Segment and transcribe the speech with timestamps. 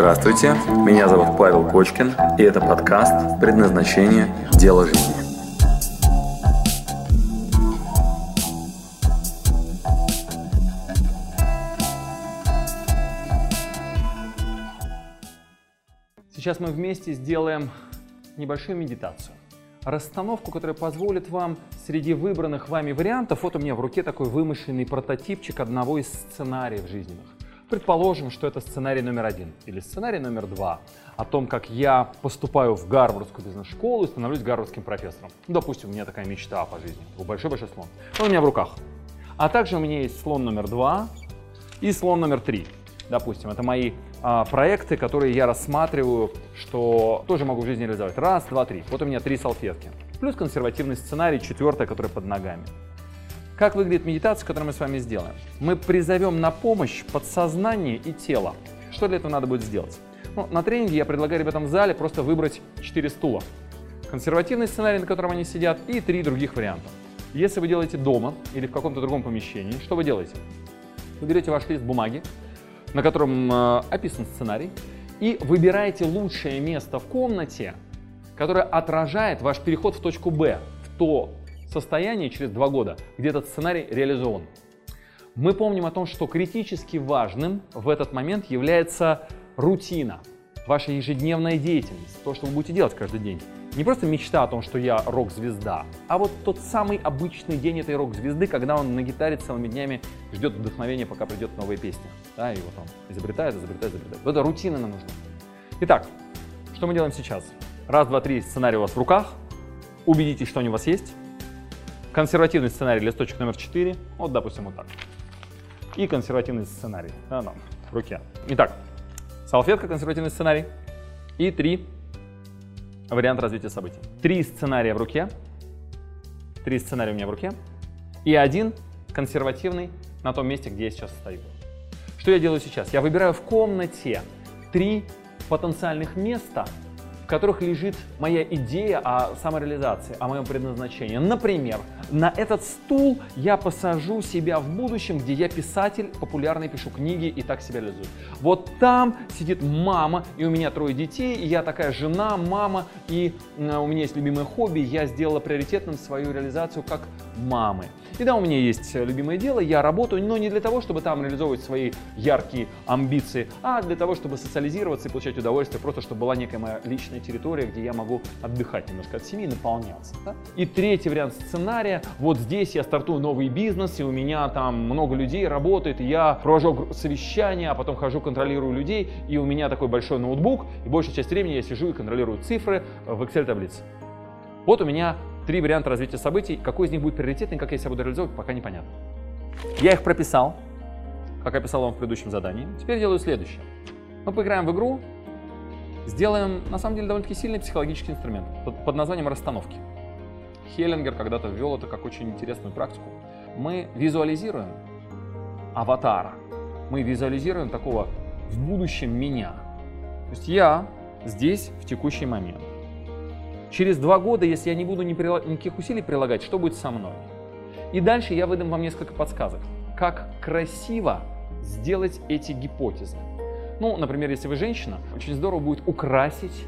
[0.00, 0.54] Здравствуйте,
[0.86, 4.34] меня зовут Павел Кочкин, и это подкаст «Предназначение.
[4.50, 5.12] Дело жизни».
[16.34, 17.68] Сейчас мы вместе сделаем
[18.38, 19.36] небольшую медитацию.
[19.84, 24.86] Расстановку, которая позволит вам среди выбранных вами вариантов, вот у меня в руке такой вымышленный
[24.86, 27.26] прототипчик одного из сценариев жизненных.
[27.70, 30.80] Предположим, что это сценарий номер один или сценарий номер два
[31.16, 35.30] о том, как я поступаю в Гарвардскую бизнес-школу и становлюсь гарвардским профессором.
[35.46, 37.00] Допустим, у меня такая мечта по жизни.
[37.16, 37.86] Большой-большой слон.
[38.18, 38.70] Он у меня в руках.
[39.36, 41.06] А также у меня есть слон номер два
[41.80, 42.66] и слон номер три.
[43.08, 48.18] Допустим, это мои а, проекты, которые я рассматриваю, что тоже могу в жизни реализовать.
[48.18, 48.82] Раз, два, три.
[48.90, 49.90] Вот у меня три салфетки.
[50.18, 52.64] Плюс консервативный сценарий, четвертая, который под ногами.
[53.60, 55.34] Как выглядит медитация, которую мы с вами сделаем?
[55.60, 58.54] Мы призовем на помощь подсознание и тело.
[58.90, 59.98] Что для этого надо будет сделать?
[60.34, 63.42] Ну, на тренинге я предлагаю ребятам в зале просто выбрать 4 стула.
[64.10, 66.88] Консервативный сценарий, на котором они сидят, и три других варианта.
[67.34, 70.32] Если вы делаете дома или в каком-то другом помещении, что вы делаете?
[71.20, 72.22] Вы берете ваш лист бумаги,
[72.94, 74.70] на котором э, описан сценарий,
[75.20, 77.74] и выбираете лучшее место в комнате,
[78.36, 81.34] которое отражает ваш переход в точку Б, в то
[81.72, 84.42] состоянии через два года, где этот сценарий реализован.
[85.34, 90.20] Мы помним о том, что критически важным в этот момент является рутина,
[90.66, 93.40] ваша ежедневная деятельность, то, что вы будете делать каждый день.
[93.76, 97.94] Не просто мечта о том, что я рок-звезда, а вот тот самый обычный день этой
[97.94, 100.00] рок-звезды, когда он на гитаре целыми днями
[100.32, 102.10] ждет вдохновения, пока придет новая песня.
[102.36, 104.24] Да, и вот он изобретает, изобретает, изобретает.
[104.24, 105.08] Вот эта рутина нам нужна.
[105.82, 106.06] Итак,
[106.74, 107.44] что мы делаем сейчас?
[107.86, 109.34] Раз, два, три, сценарий у вас в руках.
[110.04, 111.14] Убедитесь, что они у вас есть.
[112.12, 114.86] Консервативный сценарий, листочек номер 4, вот, допустим, вот так.
[115.96, 117.54] И консервативный сценарий, да, там,
[117.90, 118.20] в руке.
[118.48, 118.76] Итак,
[119.46, 120.64] салфетка, консервативный сценарий.
[121.38, 121.86] И три
[123.08, 123.98] варианта развития событий.
[124.20, 125.28] Три сценария в руке.
[126.64, 127.52] Три сценария у меня в руке.
[128.24, 128.74] И один
[129.12, 129.90] консервативный
[130.22, 131.40] на том месте, где я сейчас стою.
[132.18, 132.92] Что я делаю сейчас?
[132.92, 134.20] Я выбираю в комнате
[134.72, 135.04] три
[135.48, 136.66] потенциальных места,
[137.30, 141.16] которых лежит моя идея о самореализации, о моем предназначении.
[141.16, 141.78] Например,
[142.10, 147.42] на этот стул я посажу себя в будущем, где я писатель, популярный, пишу книги и
[147.42, 148.06] так себя реализую.
[148.40, 153.32] Вот там сидит мама, и у меня трое детей, и я такая жена, мама, и
[153.56, 157.02] у меня есть любимое хобби, я сделала приоритетным свою реализацию как
[157.36, 157.86] мамы.
[158.20, 161.24] И да, у меня есть любимое дело, я работаю, но не для того, чтобы там
[161.24, 166.36] реализовывать свои яркие амбиции, а для того, чтобы социализироваться и получать удовольствие, просто чтобы была
[166.36, 170.14] некая моя личная территория, где я могу отдыхать немножко от семьи, наполняться.
[170.22, 170.34] Да?
[170.54, 175.14] И третий вариант сценария, вот здесь я стартую новый бизнес, и у меня там много
[175.14, 179.88] людей работает, и я провожу совещания, а потом хожу, контролирую людей, и у меня такой
[179.88, 183.80] большой ноутбук, и большую часть времени я сижу и контролирую цифры в Excel-таблице.
[184.66, 185.16] Вот у меня
[185.46, 186.56] три варианта развития событий.
[186.56, 188.90] Какой из них будет приоритетный, как я себя буду реализовывать, пока непонятно.
[189.80, 190.56] Я их прописал,
[191.44, 192.66] как я писал вам в предыдущем задании.
[192.78, 193.60] Теперь делаю следующее.
[194.24, 195.00] Мы поиграем в игру,
[196.06, 199.76] сделаем, на самом деле, довольно-таки сильный психологический инструмент под, под названием расстановки.
[200.76, 203.08] Хеллингер когда-то ввел это как очень интересную практику.
[203.56, 204.68] Мы визуализируем
[205.74, 206.32] аватара,
[206.90, 208.08] мы визуализируем такого
[208.50, 209.52] в будущем меня.
[210.26, 210.86] То есть я
[211.24, 212.60] здесь в текущий момент.
[213.70, 217.12] Через два года, если я не буду никаких усилий прилагать, что будет со мной?
[217.92, 219.60] И дальше я выдам вам несколько подсказок,
[219.96, 221.22] как красиво
[221.62, 223.16] сделать эти гипотезы.
[223.80, 226.64] Ну, например, если вы женщина, очень здорово будет украсить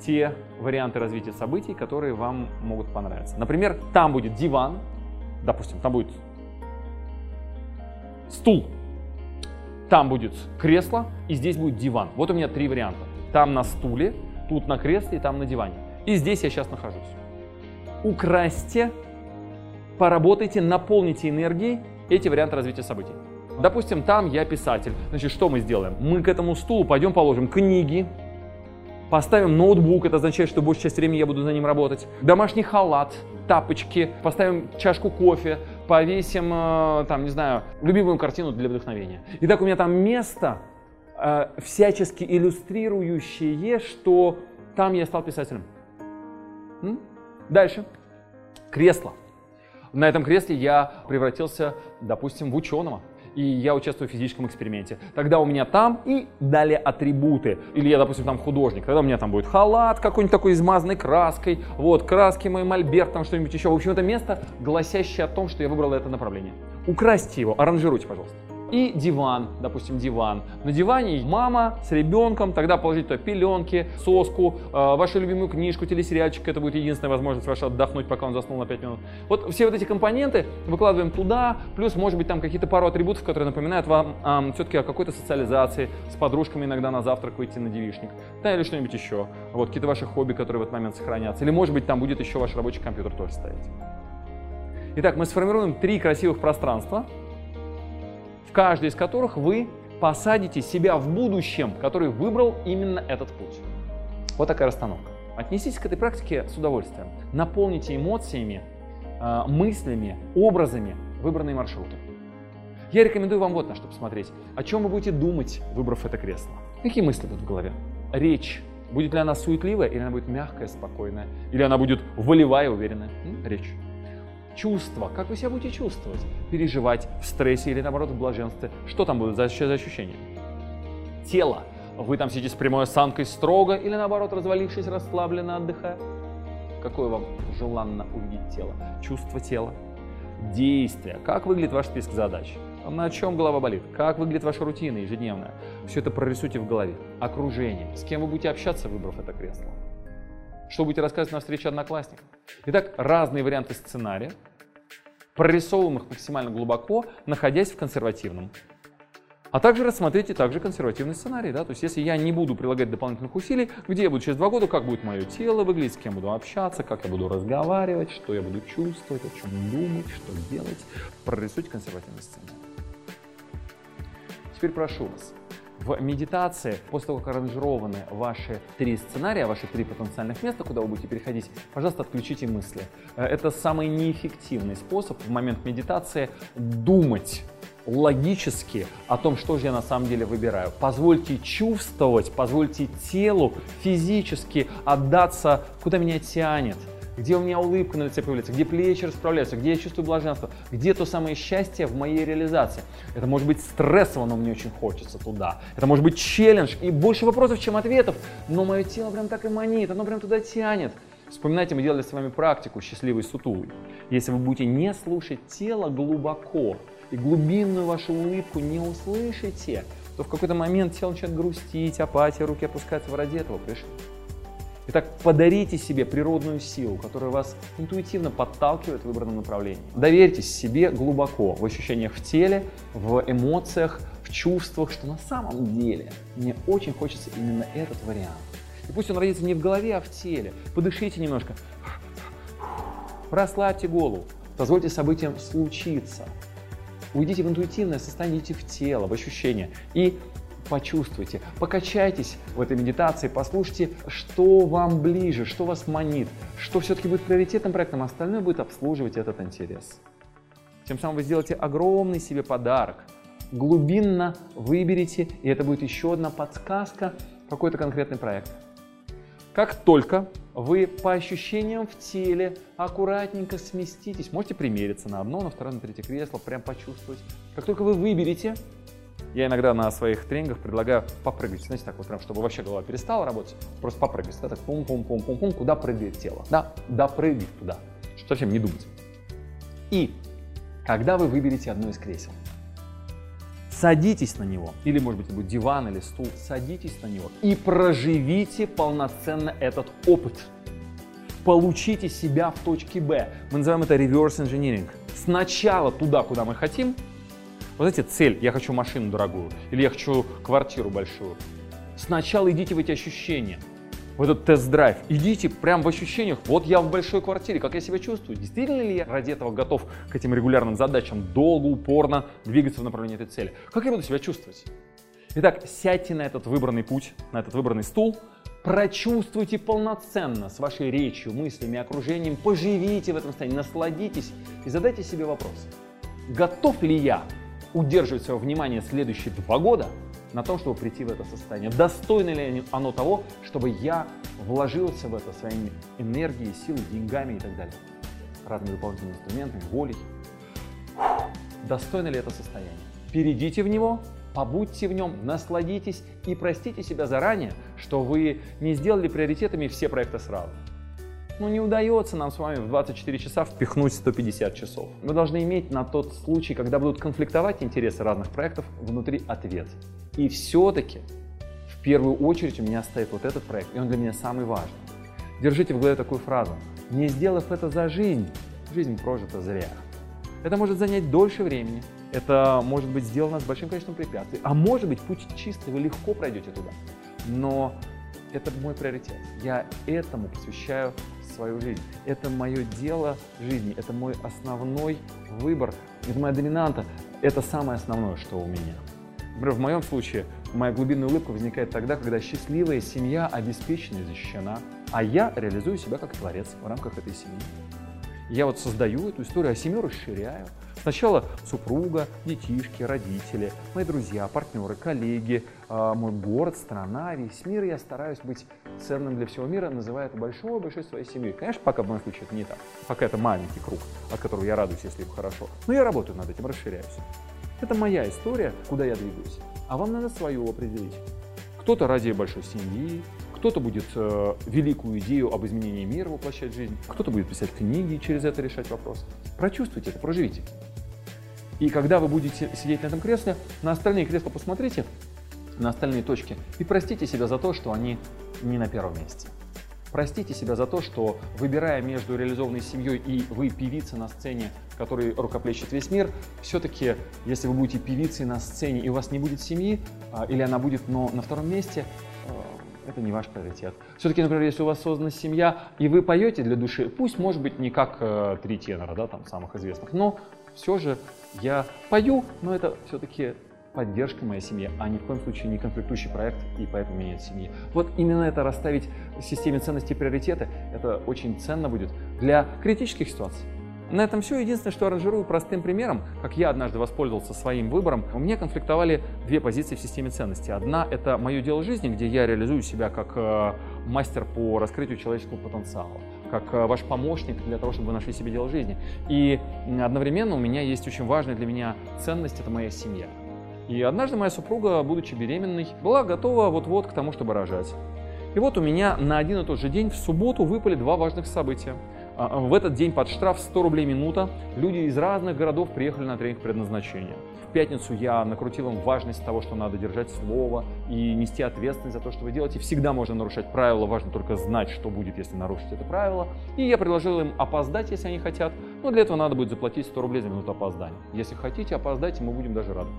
[0.00, 3.36] те варианты развития событий, которые вам могут понравиться.
[3.38, 4.78] Например, там будет диван,
[5.42, 6.08] допустим, там будет
[8.28, 8.66] стул,
[9.88, 12.08] там будет кресло, и здесь будет диван.
[12.16, 13.00] Вот у меня три варианта.
[13.32, 14.14] Там на стуле,
[14.48, 15.74] тут на кресле и там на диване.
[16.06, 17.02] И здесь я сейчас нахожусь.
[18.04, 18.90] Украсьте,
[19.98, 23.12] поработайте, наполните энергией эти варианты развития событий.
[23.60, 24.92] Допустим, там я писатель.
[25.10, 25.96] Значит, что мы сделаем?
[26.00, 28.06] Мы к этому стулу пойдем положим книги,
[29.10, 33.14] поставим ноутбук, это означает, что большую часть времени я буду за ним работать, домашний халат,
[33.48, 35.58] тапочки, поставим чашку кофе,
[35.88, 39.22] повесим, э, там, не знаю, любимую картину для вдохновения.
[39.40, 40.58] И так у меня там место,
[41.18, 44.38] э, всячески иллюстрирующее, что
[44.78, 45.64] там я стал писателем.
[47.48, 47.84] Дальше.
[48.70, 49.12] Кресло.
[49.92, 53.00] На этом кресле я превратился, допустим, в ученого
[53.34, 54.98] и я участвую в физическом эксперименте.
[55.16, 57.58] Тогда у меня там и далее атрибуты.
[57.74, 58.84] Или я, допустим, там художник.
[58.84, 63.24] Тогда у меня там будет халат какой-нибудь такой измазанный краской, вот, краски мой мольберт, там
[63.24, 63.70] что-нибудь еще.
[63.70, 66.52] В общем, это место, гласящее о том, что я выбрал это направление.
[66.86, 68.47] Украсьте его, аранжируйте, пожалуйста.
[68.70, 70.42] И диван, допустим, диван.
[70.64, 76.46] На диване мама с ребенком, тогда положить туда пеленки, соску, э, вашу любимую книжку, телесериальчик,
[76.48, 78.98] это будет единственная возможность ваша отдохнуть, пока он заснул на 5 минут.
[79.28, 83.46] Вот все вот эти компоненты выкладываем туда, плюс, может быть, там какие-то пару атрибутов, которые
[83.46, 88.10] напоминают вам э, все-таки о какой-то социализации, с подружками иногда на завтрак выйти на девишник,
[88.42, 89.26] да, или что-нибудь еще.
[89.52, 91.44] Вот какие-то ваши хобби, которые в этот момент сохранятся.
[91.44, 93.68] Или, может быть, там будет еще ваш рабочий компьютер тоже стоять.
[94.96, 97.06] Итак, мы сформируем три красивых пространства,
[98.48, 99.68] в каждой из которых вы
[100.00, 103.60] посадите себя в будущем, который выбрал именно этот путь.
[104.36, 105.10] Вот такая расстановка.
[105.36, 107.08] Отнеситесь к этой практике с удовольствием.
[107.32, 108.62] Наполните эмоциями,
[109.20, 111.96] а, мыслями, образами выбранные маршруты.
[112.90, 114.32] Я рекомендую вам вот на что посмотреть.
[114.56, 116.52] О чем вы будете думать, выбрав это кресло?
[116.82, 117.72] Какие мысли будут в голове?
[118.12, 118.62] Речь.
[118.90, 121.26] Будет ли она суетливая, или она будет мягкая, спокойная?
[121.52, 123.10] Или она будет волевая, уверенная?
[123.44, 123.74] Речь
[124.58, 126.20] чувства, как вы себя будете чувствовать,
[126.50, 128.70] переживать в стрессе или наоборот в блаженстве.
[128.86, 130.16] Что там будет за, за ощущения?
[131.24, 131.62] Тело.
[131.96, 135.96] Вы там сидите с прямой осанкой строго или наоборот развалившись, расслабленно отдыхая?
[136.82, 137.24] Какое вам
[137.58, 138.74] желанно увидеть тело?
[139.02, 139.72] Чувство тела.
[140.54, 141.18] Действия.
[141.24, 142.54] Как выглядит ваш список задач?
[142.88, 143.82] На чем голова болит?
[143.96, 145.52] Как выглядит ваша рутина ежедневная?
[145.86, 146.94] Все это прорисуйте в голове.
[147.20, 147.94] Окружение.
[147.96, 149.66] С кем вы будете общаться, выбрав это кресло?
[150.68, 152.26] Что будете рассказывать на встрече одноклассникам?
[152.66, 154.32] Итак, разные варианты сценария,
[155.34, 158.50] прорисовываем их максимально глубоко, находясь в консервативном.
[159.50, 161.52] А также рассмотрите также консервативный сценарий.
[161.52, 161.64] Да?
[161.64, 164.66] То есть если я не буду прилагать дополнительных усилий, где я буду через два года,
[164.66, 168.42] как будет мое тело выглядеть, с кем буду общаться, как я буду разговаривать, что я
[168.42, 170.84] буду чувствовать, о чем думать, что делать.
[171.24, 172.52] Прорисуйте консервативный сценарий.
[174.54, 175.32] Теперь прошу вас,
[175.80, 180.88] в медитации, после того, как аранжированы ваши три сценария, ваши три потенциальных места, куда вы
[180.88, 182.82] будете переходить, пожалуйста, отключите мысли.
[183.16, 187.42] Э, это самый неэффективный способ в момент медитации думать
[187.86, 190.72] логически о том, что же я на самом деле выбираю.
[190.78, 196.76] Позвольте чувствовать, позвольте телу физически отдаться, куда меня тянет
[197.18, 200.94] где у меня улыбка на лице появляется, где плечи расправляются, где я чувствую блаженство, где
[200.94, 202.82] то самое счастье в моей реализации.
[203.14, 205.60] Это может быть стрессово, но мне очень хочется туда.
[205.76, 208.16] Это может быть челлендж и больше вопросов, чем ответов,
[208.48, 210.92] но мое тело прям так и манит, оно прям туда тянет.
[211.28, 213.68] Вспоминайте, мы делали с вами практику «Счастливый сутулый».
[214.08, 216.78] Если вы будете не слушать тело глубоко
[217.10, 219.84] и глубинную вашу улыбку не услышите,
[220.16, 223.84] то в какой-то момент тело начинает грустить, апатия, руки опускаются, в ради этого пришли.
[224.90, 229.82] Итак, подарите себе природную силу, которая вас интуитивно подталкивает в выбранном направлении.
[229.94, 232.64] Доверьтесь себе глубоко в ощущениях в теле,
[232.94, 238.30] в эмоциях, в чувствах, что на самом деле мне очень хочется именно этот вариант.
[238.88, 240.54] И пусть он родится не в голове, а в теле.
[240.74, 241.54] Подышите немножко.
[243.30, 244.24] Расслабьте голову.
[244.56, 246.24] Позвольте событиям случиться.
[247.12, 249.68] Уйдите в интуитивное состояние, идите в тело, в ощущения.
[249.92, 250.18] И
[250.68, 256.28] почувствуйте, покачайтесь в этой медитации, послушайте, что вам ближе, что вас манит,
[256.58, 260.00] что все-таки будет приоритетным проектом, а остальное будет обслуживать этот интерес.
[260.84, 263.04] Тем самым вы сделаете огромный себе подарок,
[263.52, 267.14] глубинно выберите, и это будет еще одна подсказка,
[267.48, 268.50] какой-то конкретный проект.
[269.54, 275.74] Как только вы по ощущениям в теле аккуратненько сместитесь, можете примериться на одно, на второе,
[275.74, 277.18] на третье кресло, прям почувствовать.
[277.56, 278.54] Как только вы выберете
[279.34, 283.24] я иногда на своих тренингах предлагаю попрыгать, знаете, так вот прям, чтобы вообще голова перестала
[283.26, 287.78] работать, просто попрыгать, да, так пум-пум-пум-пум-пум, куда прыгает тело, да, допрыгать туда,
[288.16, 288.86] чтобы совсем не думать.
[289.90, 290.14] И
[290.86, 292.32] когда вы выберете одно из кресел,
[293.70, 297.54] садитесь на него, или, может быть, это будет диван или стул, садитесь на него и
[297.54, 300.34] проживите полноценно этот опыт.
[301.44, 303.28] Получите себя в точке Б.
[303.52, 304.88] Мы называем это reverse engineering.
[305.14, 306.94] Сначала туда, куда мы хотим,
[307.78, 311.36] вот знаете, цель, я хочу машину дорогую, или я хочу квартиру большую.
[311.96, 313.60] Сначала идите в эти ощущения,
[314.16, 314.96] в этот тест-драйв.
[315.08, 318.36] Идите прямо в ощущениях, вот я в большой квартире, как я себя чувствую.
[318.36, 323.14] Действительно ли я ради этого готов к этим регулярным задачам долго, упорно двигаться в направлении
[323.14, 323.54] этой цели?
[323.70, 324.64] Как я буду себя чувствовать?
[325.36, 328.16] Итак, сядьте на этот выбранный путь, на этот выбранный стул,
[328.64, 334.32] прочувствуйте полноценно с вашей речью, мыслями, окружением, поживите в этом состоянии, насладитесь
[334.66, 335.68] и задайте себе вопрос.
[336.30, 337.22] Готов ли я
[337.74, 339.86] удерживать свое внимание следующие два года
[340.32, 341.70] на том, чтобы прийти в это состояние.
[341.70, 344.06] Достойно ли оно того, чтобы я
[344.46, 347.74] вложился в это своими энергией, силой, деньгами и так далее.
[348.46, 349.96] Разными дополнительными инструментами, волей.
[351.68, 352.72] Достойно ли это состояние?
[353.12, 354.00] Перейдите в него,
[354.34, 360.18] побудьте в нем, насладитесь и простите себя заранее, что вы не сделали приоритетами все проекты
[360.18, 360.50] сразу.
[361.40, 364.88] Ну не удается нам с вами в 24 часа впихнуть 150 часов.
[365.04, 369.68] Мы должны иметь на тот случай, когда будут конфликтовать интересы разных проектов, внутри ответ.
[370.16, 370.98] И все-таки
[371.68, 374.72] в первую очередь у меня стоит вот этот проект, и он для меня самый важный.
[375.40, 376.56] Держите в голове такую фразу.
[376.90, 378.26] Не сделав это за жизнь,
[378.74, 379.68] жизнь прожита зря.
[380.42, 384.88] Это может занять дольше времени, это может быть сделано с большим количеством препятствий, а может
[384.88, 386.70] быть путь чистый, вы легко пройдете туда.
[387.28, 387.74] Но
[388.32, 389.16] это мой приоритет.
[389.42, 390.92] Я этому посвящаю
[391.38, 391.80] свою жизнь.
[392.04, 394.98] Это мое дело жизни, это мой основной
[395.38, 395.72] выбор,
[396.08, 396.84] это моя доминанта,
[397.22, 398.74] это самое основное, что у меня.
[399.34, 404.58] Например, в моем случае моя глубинная улыбка возникает тогда, когда счастливая семья обеспечена и защищена,
[404.90, 407.38] а я реализую себя как творец в рамках этой семьи.
[408.30, 410.44] Я вот создаю эту историю, а семью расширяю.
[410.82, 417.64] Сначала супруга, детишки, родители, мои друзья, партнеры, коллеги, а, мой город, страна, весь мир.
[417.64, 418.46] Я стараюсь быть
[418.86, 421.32] ценным для всего мира, называя это большой-большой своей семьей.
[421.32, 422.58] Конечно, пока в моем случае это не так.
[422.86, 423.80] Пока это маленький круг,
[424.12, 425.48] от которого я радуюсь, если им хорошо.
[425.66, 426.86] Но я работаю над этим, расширяюсь.
[427.60, 429.38] Это моя история, куда я двигаюсь.
[429.68, 430.94] А вам надо свою определить.
[431.60, 433.02] Кто-то ради большой семьи,
[433.38, 437.94] кто-то будет э, великую идею об изменении мира воплощать в жизнь, кто-то будет писать книги
[437.94, 439.06] и через это решать вопрос.
[439.36, 440.42] Прочувствуйте это, проживите.
[441.60, 444.84] И когда вы будете сидеть на этом кресле, на остальные кресла посмотрите,
[445.56, 447.96] на остальные точки, и простите себя за то, что они
[448.42, 449.28] не на первом месте.
[449.92, 455.14] Простите себя за то, что выбирая между реализованной семьей и вы певица на сцене, который
[455.14, 456.10] рукоплещет весь мир,
[456.42, 459.80] все-таки, если вы будете певицей на сцене и у вас не будет семьи,
[460.12, 461.84] а, или она будет, но на втором месте,
[462.88, 463.74] это не ваш приоритет.
[463.98, 467.58] Все-таки, например, если у вас создана семья, и вы поете для души, пусть, может быть,
[467.58, 470.18] не как э, три тенора, да, там, самых известных, но
[470.54, 470.98] все же
[471.40, 473.34] я пою, но это все-таки
[473.74, 477.12] поддержка моей семьи, а ни в коем случае не конфликтующий проект, и поэтому у меня
[477.12, 477.50] нет семьи.
[477.74, 483.08] Вот именно это расставить в системе ценностей и приоритеты, это очень ценно будет для критических
[483.08, 483.46] ситуаций.
[483.90, 484.38] На этом все.
[484.38, 489.40] Единственное, что аранжирую простым примером, как я однажды воспользовался своим выбором, у меня конфликтовали две
[489.40, 490.52] позиции в системе ценностей.
[490.52, 493.52] Одна– это мое дело жизни, где я реализую себя как э,
[493.86, 498.30] мастер по раскрытию человеческого потенциала как э, ваш помощник для того, чтобы вы нашли себе
[498.30, 498.76] дело жизни.
[499.08, 499.40] И
[499.82, 503.06] одновременно у меня есть очень важная для меня ценность– это моя семья.
[503.68, 507.74] И однажды моя супруга, будучи беременной, была готова вот-вот к тому, чтобы рожать.
[508.34, 511.26] И вот у меня на один и тот же день в субботу выпали два важных
[511.26, 511.74] события.
[512.18, 516.04] А, а, в этот день под штраф 100 рублей минута люди из разных городов приехали
[516.04, 517.14] на тренинг предназначения.
[517.48, 522.02] В пятницу я накрутил им важность того, что надо держать слово и нести ответственность за
[522.02, 522.58] то, что вы делаете.
[522.58, 526.26] Всегда можно нарушать правила, важно только знать, что будет, если нарушить это правило.
[526.56, 528.52] И я предложил им опоздать, если они хотят.
[528.82, 530.98] Но для этого надо будет заплатить 100 рублей за минуту опоздания.
[531.12, 532.90] Если хотите, опоздайте, мы будем даже рады.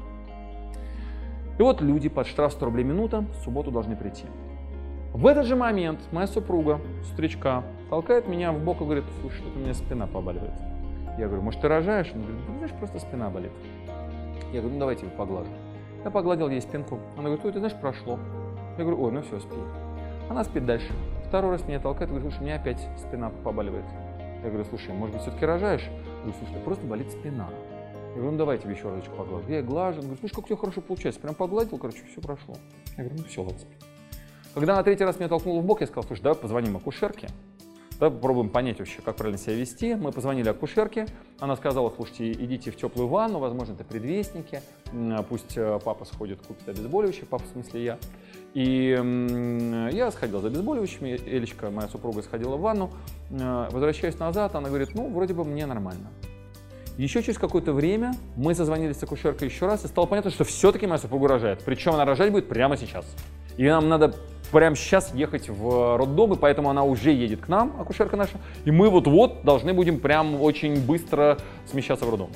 [1.58, 4.24] И вот люди под штраф 100 рублей минута в субботу должны прийти.
[5.14, 6.80] В этот же момент моя супруга,
[7.12, 10.54] стричка, толкает меня в бок и говорит, слушай, что-то у меня спина побаливает.
[11.18, 12.12] Я говорю, может, ты рожаешь?
[12.14, 13.52] Она говорит, знаешь, просто спина болит.
[14.54, 15.52] Я говорю, ну давайте я поглажу.
[16.04, 17.00] Я погладил ей спинку.
[17.16, 18.18] Она говорит, ой, ты знаешь, прошло.
[18.78, 19.58] Я говорю, ой, ну все, спи.
[20.30, 20.92] Она спит дальше.
[21.28, 23.86] Второй раз меня толкает, говорит, слушай, у меня опять спина побаливает.
[24.44, 25.84] Я говорю, слушай, может быть, все-таки рожаешь?
[25.84, 27.50] Я говорю, слушай, просто болит спина.
[28.10, 29.48] Я говорю, ну давайте тебе еще разочек поглажу.
[29.50, 31.20] Я глажу, говорю, слушай, как тебя хорошо получается.
[31.20, 32.56] Прям погладил, короче, все прошло.
[32.98, 33.60] Я говорю, ну все, ладно.
[34.54, 37.28] Когда на третий раз меня толкнуло в бок, я сказал, слушай, давай позвоним акушерке,
[38.00, 39.96] давай попробуем понять вообще, как правильно себя вести.
[39.96, 41.06] Мы позвонили акушерке,
[41.40, 44.62] она сказала, слушайте, идите в теплую ванну, возможно, это предвестники,
[45.28, 47.98] пусть э, папа сходит, купит обезболивающее, папа в смысле я.
[48.54, 52.90] И я сходил за обезболивающими, Элечка, моя супруга, сходила в ванну,
[53.30, 56.10] э, возвращаюсь назад, она говорит, ну, вроде бы мне нормально.
[56.98, 60.86] Еще через какое-то время мы созвонились с акушеркой еще раз, и стало понятно, что все-таки
[60.86, 61.62] моя супруга рожает.
[61.64, 63.06] Причем она рожать будет прямо сейчас.
[63.56, 64.16] И нам надо
[64.52, 68.72] прямо сейчас ехать в роддом, и поэтому она уже едет к нам, акушерка наша, и
[68.72, 71.38] мы вот-вот должны будем прям очень быстро
[71.70, 72.30] смещаться в роддом.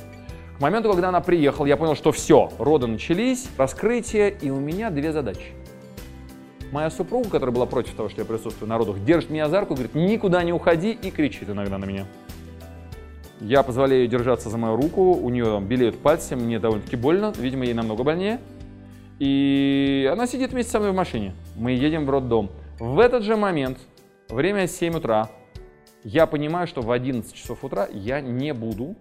[0.57, 4.89] К моменту, когда она приехала, я понял, что все, роды начались, раскрытие, и у меня
[4.89, 5.53] две задачи.
[6.71, 9.73] Моя супруга, которая была против того, что я присутствую на родах, держит меня за руку,
[9.73, 12.05] говорит, никуда не уходи, и кричит иногда на меня.
[13.41, 17.33] Я позволяю ей держаться за мою руку, у нее там белеют пальцы, мне довольно-таки больно,
[17.37, 18.39] видимо, ей намного больнее.
[19.19, 21.33] И она сидит вместе со мной в машине.
[21.55, 22.49] Мы едем в роддом.
[22.79, 23.77] В этот же момент,
[24.29, 25.29] время 7 утра,
[26.03, 28.95] я понимаю, что в 11 часов утра я не буду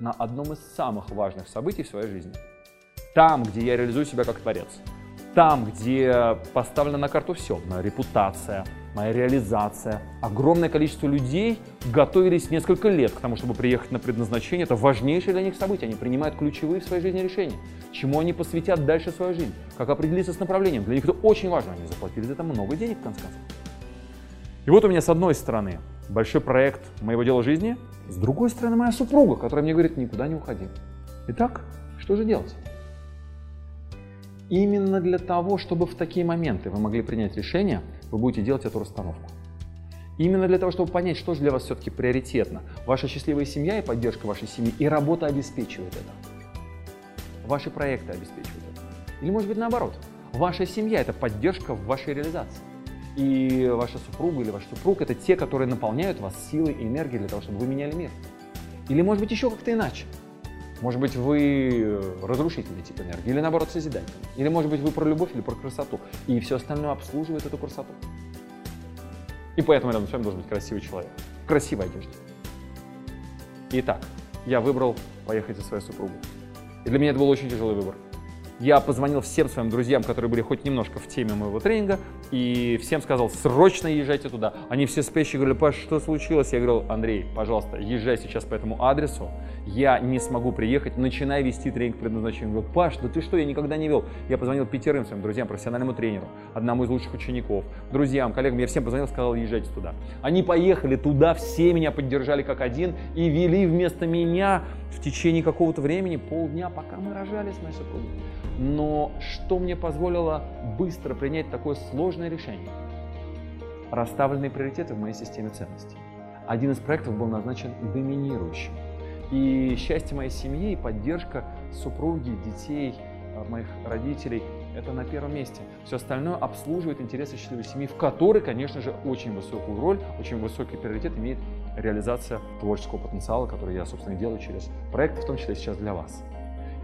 [0.00, 2.32] на одном из самых важных событий в своей жизни.
[3.14, 4.68] Там, где я реализую себя как творец.
[5.34, 7.60] Там, где поставлена на карту все.
[7.66, 8.64] Моя репутация,
[8.94, 10.00] моя реализация.
[10.20, 11.58] Огромное количество людей
[11.92, 14.64] готовились несколько лет к тому, чтобы приехать на предназначение.
[14.64, 15.86] Это важнейшее для них событие.
[15.86, 17.56] Они принимают ключевые в своей жизни решения.
[17.92, 19.52] Чему они посвятят дальше свою жизнь.
[19.76, 20.84] Как определиться с направлением.
[20.84, 21.72] Для них это очень важно.
[21.72, 23.40] Они заплатили за это много денег, в конце концов.
[24.66, 25.78] И вот у меня с одной стороны
[26.08, 27.76] большой проект моего дела жизни.
[28.08, 30.66] С другой стороны, моя супруга, которая мне говорит, никуда не уходи.
[31.28, 31.62] Итак,
[31.98, 32.54] что же делать?
[34.48, 38.78] Именно для того, чтобы в такие моменты вы могли принять решение, вы будете делать эту
[38.78, 39.30] расстановку.
[40.18, 42.62] Именно для того, чтобы понять, что же для вас все-таки приоритетно.
[42.86, 46.12] Ваша счастливая семья и поддержка вашей семьи, и работа обеспечивает это.
[47.46, 48.82] Ваши проекты обеспечивают это.
[49.22, 49.94] Или может быть наоборот.
[50.32, 52.62] Ваша семья– это поддержка в вашей реализации.
[53.16, 57.28] И ваша супруга или ваш супруг– это те, которые наполняют вас силой и энергией для
[57.28, 58.10] того, чтобы вы меняли мир.
[58.88, 60.04] Или может быть еще как-то иначе.
[60.80, 64.26] Может быть, вы разрушительный тип энергии, или наоборот созидательный.
[64.36, 66.00] Или может быть, вы про любовь или про красоту.
[66.26, 67.92] И все остальное обслуживает эту красоту.
[69.56, 71.10] И поэтому рядом с вами должен быть красивый человек.
[71.44, 72.10] В красивой одежде.
[73.72, 74.00] Итак,
[74.46, 74.96] я выбрал
[75.26, 76.16] поехать за своей супругой.
[76.86, 77.94] И для меня это был очень тяжелый выбор.
[78.58, 81.98] Я позвонил всем своим друзьям, которые были хоть немножко в теме моего тренинга,
[82.30, 84.54] и всем сказал, срочно езжайте туда.
[84.68, 86.52] Они все спящие говорили, Паш, что случилось?
[86.52, 89.30] Я говорил, Андрей, пожалуйста, езжай сейчас по этому адресу,
[89.66, 92.56] я не смогу приехать, начинай вести тренинг предназначения.
[92.56, 94.04] Он Паш, да ты что, я никогда не вел.
[94.28, 98.84] Я позвонил пятерым своим друзьям, профессиональному тренеру, одному из лучших учеников, друзьям, коллегам, я всем
[98.84, 99.94] позвонил, сказал, езжайте туда.
[100.22, 105.80] Они поехали туда, все меня поддержали как один и вели вместо меня в течение какого-то
[105.80, 108.08] времени, полдня, пока мы рожали с моей супругой.
[108.58, 110.44] Но что мне позволило
[110.78, 112.68] быстро принять такое сложное решение?
[113.90, 115.96] Расставленные приоритеты в моей системе ценностей.
[116.46, 118.72] Один из проектов был назначен доминирующим.
[119.30, 124.42] И счастье моей семьи и поддержка супруги, детей, э, моих родителей–
[124.76, 125.60] это на первом месте.
[125.84, 130.76] Все остальное обслуживает интересы счастливой семьи, в которой, конечно же, очень высокую роль, очень высокий
[130.76, 131.38] приоритет имеет
[131.76, 136.24] реализация творческого потенциала, который я, собственно, делаю через проекты, в том числе сейчас для вас.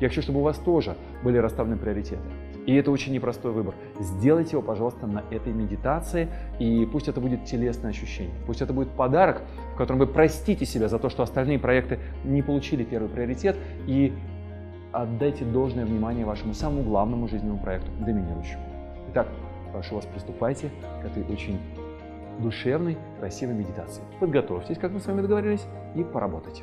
[0.00, 2.22] Я хочу, чтобы у вас тоже были расставлены приоритеты.
[2.66, 3.74] И это очень непростой выбор.
[4.00, 8.34] Сделайте его, пожалуйста, на этой медитации, и пусть это будет телесное ощущение.
[8.46, 9.42] Пусть это будет подарок,
[9.74, 14.12] в котором вы простите себя за то, что остальные проекты не получили первый приоритет, и
[14.92, 18.62] отдайте должное внимание вашему самому главному жизненному проекту, доминирующему.
[19.10, 19.28] Итак,
[19.72, 20.70] прошу вас, приступайте
[21.02, 21.58] к этой очень
[22.38, 24.02] душевной, красивой медитации.
[24.20, 26.62] Подготовьтесь, как мы с вами договорились, и поработайте.